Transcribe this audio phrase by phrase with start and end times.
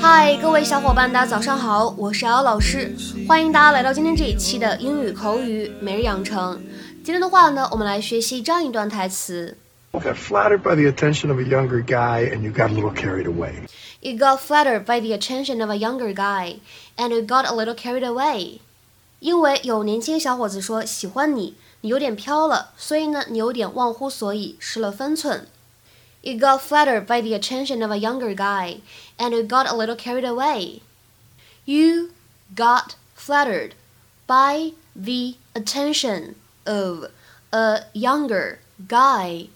[0.00, 2.94] 嗨，各位小伙伴，大家早上好，我是瑶老师，
[3.28, 6.60] 欢迎大家来到今天这一期的英语口语每日养成。
[7.04, 9.56] 今天的话呢，我们来学习这样一段台词。
[9.93, 13.65] got flattered by the attention of a younger guy and you got a little carried away.
[14.01, 16.59] You got flattered by the attention of a younger guy,
[16.97, 18.59] and you got a little carried away.
[19.19, 25.47] 因为有年轻小伙子说喜欢你，你有点飘了，所以呢，你有点忘乎所以，失了分寸。
[26.21, 28.81] You got flattered by the attention of a younger guy,
[29.17, 30.81] and you got a little carried away.
[31.65, 32.09] You
[32.55, 33.71] got flattered
[34.27, 37.09] by the attention of
[37.51, 39.47] a younger guy,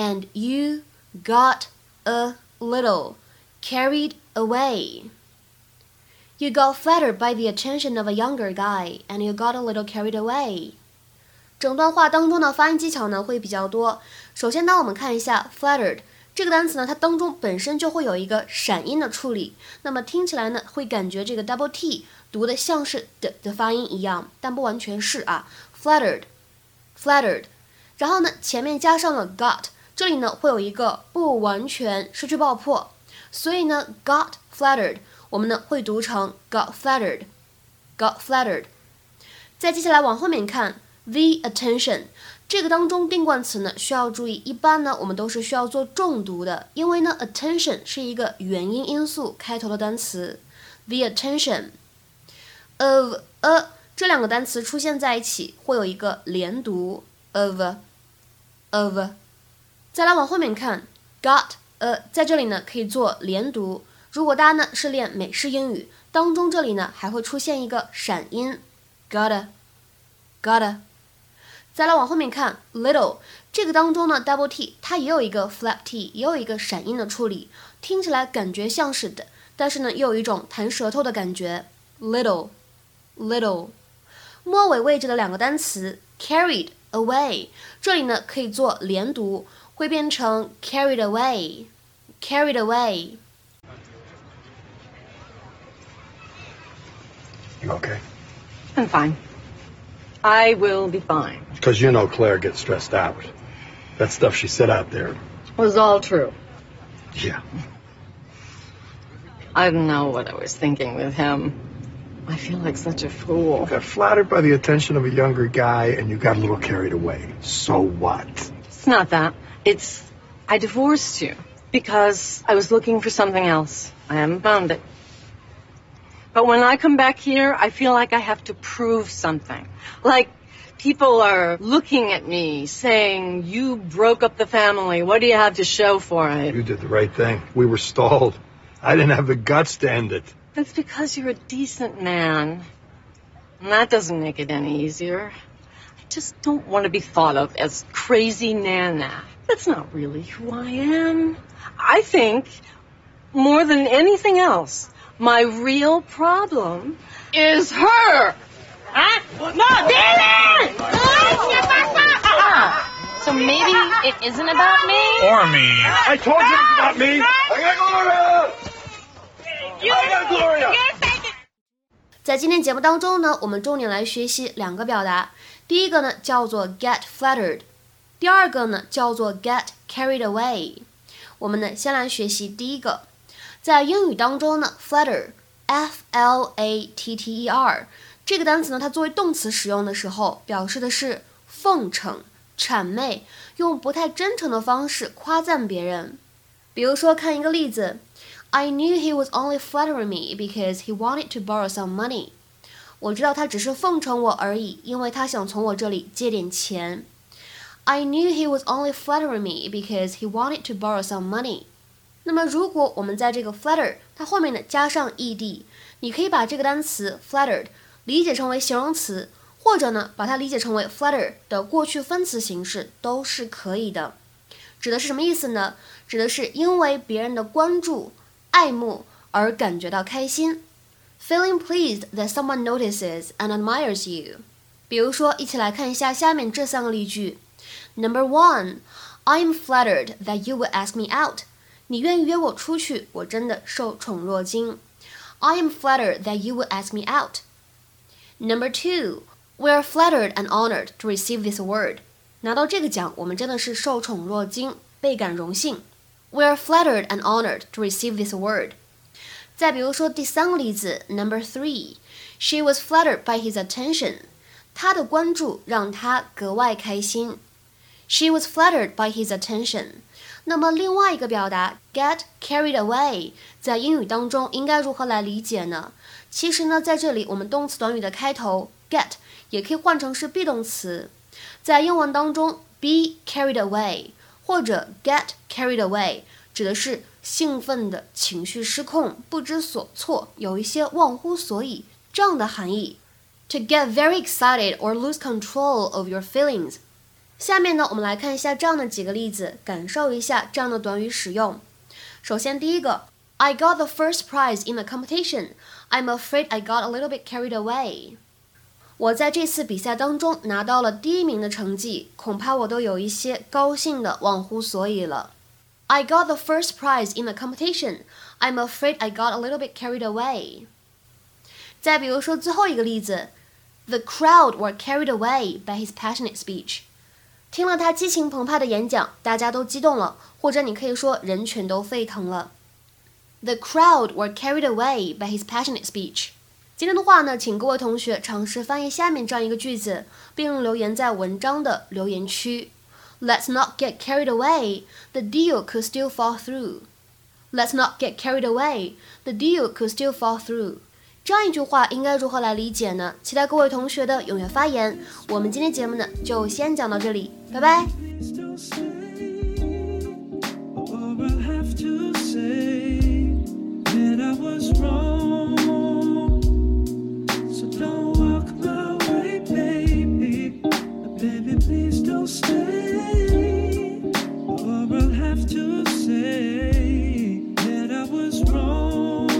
[0.00, 0.82] and you
[1.24, 1.68] got
[2.04, 3.16] a little
[3.60, 5.10] carried away.
[6.38, 9.84] You got flattered by the attention of a younger guy, and you got a little
[9.84, 10.72] carried away.
[11.58, 14.02] 整段话当中的发音技巧呢会比较多。
[14.34, 16.00] 首先，当我们看一下 flattered
[16.34, 25.48] 这个单词呢，它当中本身就会有一个闪音的处理，那么听起来呢会感觉这个 double t 读的像是的的发音一样，但不完全是啊。
[25.82, 27.44] flattered，flattered，
[27.96, 29.64] 然后呢前面加上了 got，
[29.95, 32.91] 这里呢会有一个不完全失去爆破，
[33.31, 34.97] 所以呢 got flattered
[35.29, 38.65] 我们呢会读成 got flattered，got flattered。
[39.59, 42.05] 再接下来往后面看 the attention
[42.47, 50.39] 这个当中定冠词呢需要注意，一般呢我们都是需要做重读的，因为呢 attention 是一个元音因素开头的单词
[50.87, 51.69] ，the attention
[52.77, 57.61] of a 这两个单词出现在一起会有一个连读 of
[58.71, 58.99] of。
[59.93, 60.87] 再来往后面看
[61.21, 68.59] got a 在这里呢可以做连读，如果大家呢是练美式英语，当中这里呢还会出现一个闪音。
[69.09, 69.47] Gotta
[70.41, 70.77] gotta。
[71.73, 73.17] 再来往后面看，little
[73.51, 77.49] 这个当中呢，double t 它也有一个 flap t，也有一个闪音的处理，
[77.81, 81.65] 听起来感觉像是的，但是呢又有一种弹舌头的感觉。
[82.01, 83.69] little，little，
[84.43, 87.47] 末尾位置的两个单词 carried away，
[87.81, 89.45] 这里呢可以做连读，
[89.80, 93.18] 会变成 carried away，carried away。
[97.62, 97.98] You okay?
[98.76, 99.16] I'm fine.
[100.22, 101.44] I will be fine.
[101.54, 103.16] Because you know Claire gets stressed out.
[103.98, 105.16] That stuff she said out there.
[105.56, 106.32] Was all true.
[107.14, 107.40] Yeah.
[109.54, 111.58] I don't know what I was thinking with him.
[112.28, 113.60] I feel like such a fool.
[113.60, 116.58] You got flattered by the attention of a younger guy and you got a little
[116.58, 117.32] carried away.
[117.40, 118.28] So what?
[118.66, 119.34] It's not that.
[119.65, 120.03] It's
[120.47, 121.35] I divorced you
[121.71, 123.91] because I was looking for something else.
[124.09, 124.81] I haven't found it.
[126.33, 129.67] But when I come back here, I feel like I have to prove something.
[130.03, 130.29] Like
[130.77, 135.03] people are looking at me saying, You broke up the family.
[135.03, 136.55] What do you have to show for it?
[136.55, 137.41] You did the right thing.
[137.53, 138.37] We were stalled.
[138.81, 140.23] I didn't have the guts to end it.
[140.53, 142.63] That's because you're a decent man.
[143.59, 145.31] And that doesn't make it any easier.
[146.11, 149.23] I just don't want to be thought of as crazy Nana.
[149.47, 151.37] That's not really who I am.
[151.79, 152.49] I think,
[153.31, 156.97] more than anything else, my real problem
[157.33, 158.35] is her.
[158.87, 159.21] Huh?
[159.39, 160.75] No, David!
[163.23, 163.71] So maybe
[164.03, 165.29] it isn't about me?
[165.29, 165.71] Or me.
[166.11, 167.21] I told you it's about me.
[167.21, 168.51] I got Gloria.
[169.95, 171.00] I got Gloria.
[172.31, 175.31] 在今天节目当中呢，我们重点来学习两个表达，
[175.67, 177.59] 第一个呢叫做 get flattered，
[178.21, 180.77] 第二个呢叫做 get carried away。
[181.39, 183.01] 我们呢先来学习第一个，
[183.61, 187.89] 在英语当中呢，flatter，f l a t t e r
[188.25, 192.23] 这个单词呢，它作为动词使用的时候，表示的是奉承、
[192.57, 193.25] 谄媚，
[193.57, 196.17] 用不太真诚的方式夸赞别人。
[196.73, 197.99] 比如说，看一个例子。
[198.53, 202.31] I knew he was only flattering me because he wanted to borrow some money.
[202.99, 207.05] 我知道他只是奉承我而已，因为他想从我这里借点钱。
[207.85, 211.63] I knew he was only flattering me because he wanted to borrow some money.
[212.25, 215.61] 那么，如果我们在这个 flatter 它后面呢加上 ed，
[216.01, 217.67] 你可以把这个单词 flattered
[218.03, 219.29] 理解成为形容词，
[219.59, 224.13] 或者呢把它理解成为 flatter 的过去分词形式都是可以的。
[224.81, 225.75] 指的是什么意思呢？
[226.05, 228.11] 指的是因为别人的关注。
[228.50, 230.62] 爱慕而感觉到开心，
[231.20, 234.38] feeling pleased that someone notices and admires you。
[234.88, 237.38] 比如说，一起来看一下下面这三个例句。
[237.94, 238.78] Number one,
[239.24, 241.40] I'm flattered that you will ask me out。
[241.88, 244.78] 你愿意约我出去，我真的受宠若惊。
[245.40, 247.40] I am flattered that you would ask me out.
[248.38, 249.22] Number two,
[249.56, 251.98] we are flattered and honored to receive this award.
[252.42, 255.82] 拿到这个奖，我们真的是受宠若惊，倍感荣幸。
[256.31, 258.71] We are flattered and honored to receive this award.
[259.57, 264.19] 再比如说第三个例子，Number three，she was flattered by his attention.
[264.73, 267.37] 他的关注让她格外开心。
[268.07, 269.95] She was flattered by his attention.
[270.45, 275.91] 那么另外一个表达 get carried away，在英语当中应该如何来理解呢？
[276.29, 279.11] 其实呢，在这里我们动词短语的开头 get
[279.49, 281.09] 也可以换成是 be 动词，
[281.61, 284.11] 在英文当中 be carried away
[284.44, 286.22] 或者 get carried away
[286.54, 292.98] 指的是兴奋的情绪失控、不知所措、有一些忘乎所以这样的含义。
[293.50, 296.78] To get very excited or lose control of your feelings。
[297.38, 301.60] 下面呢，我们来看一下这样的几个例子，感受一下这样的短语使用。
[302.22, 303.02] 首先，第一个，
[303.36, 305.50] I got the first prize in the competition.
[305.90, 308.16] I'm afraid I got a little bit carried away.
[309.00, 315.32] 我在这次比赛当中拿到了第一名的成绩，恐怕我都有一些高兴的忘乎所以了。
[315.88, 318.00] I got the first prize in the competition.
[318.40, 320.66] I'm afraid I got a little bit carried away.
[321.80, 323.28] 再比如说最后一个例子，
[323.86, 326.80] The crowd were carried away by his passionate speech.
[327.52, 332.50] 听了他激情澎湃的演讲，大家都激动了，或者你可以说人全都沸腾了。
[333.42, 336.30] The crowd were carried away by his passionate speech。
[336.81, 342.71] 今天的话呢，请各位同学尝试翻译下面这样一个句子，并留言在文章的留言区。
[343.21, 344.81] Let's not get carried away.
[345.13, 346.79] The deal could still fall through.
[347.51, 348.93] Let's not get carried away.
[349.25, 350.77] The deal could still fall through.
[351.23, 353.13] 这样一句话应该如何来理解呢？
[353.21, 354.97] 期待各位同学的踊跃发言。
[355.29, 357.85] 我们今天节目呢就先讲到这里，拜拜。
[364.81, 365.10] Or
[374.93, 379.30] I'll have to say that I was wrong.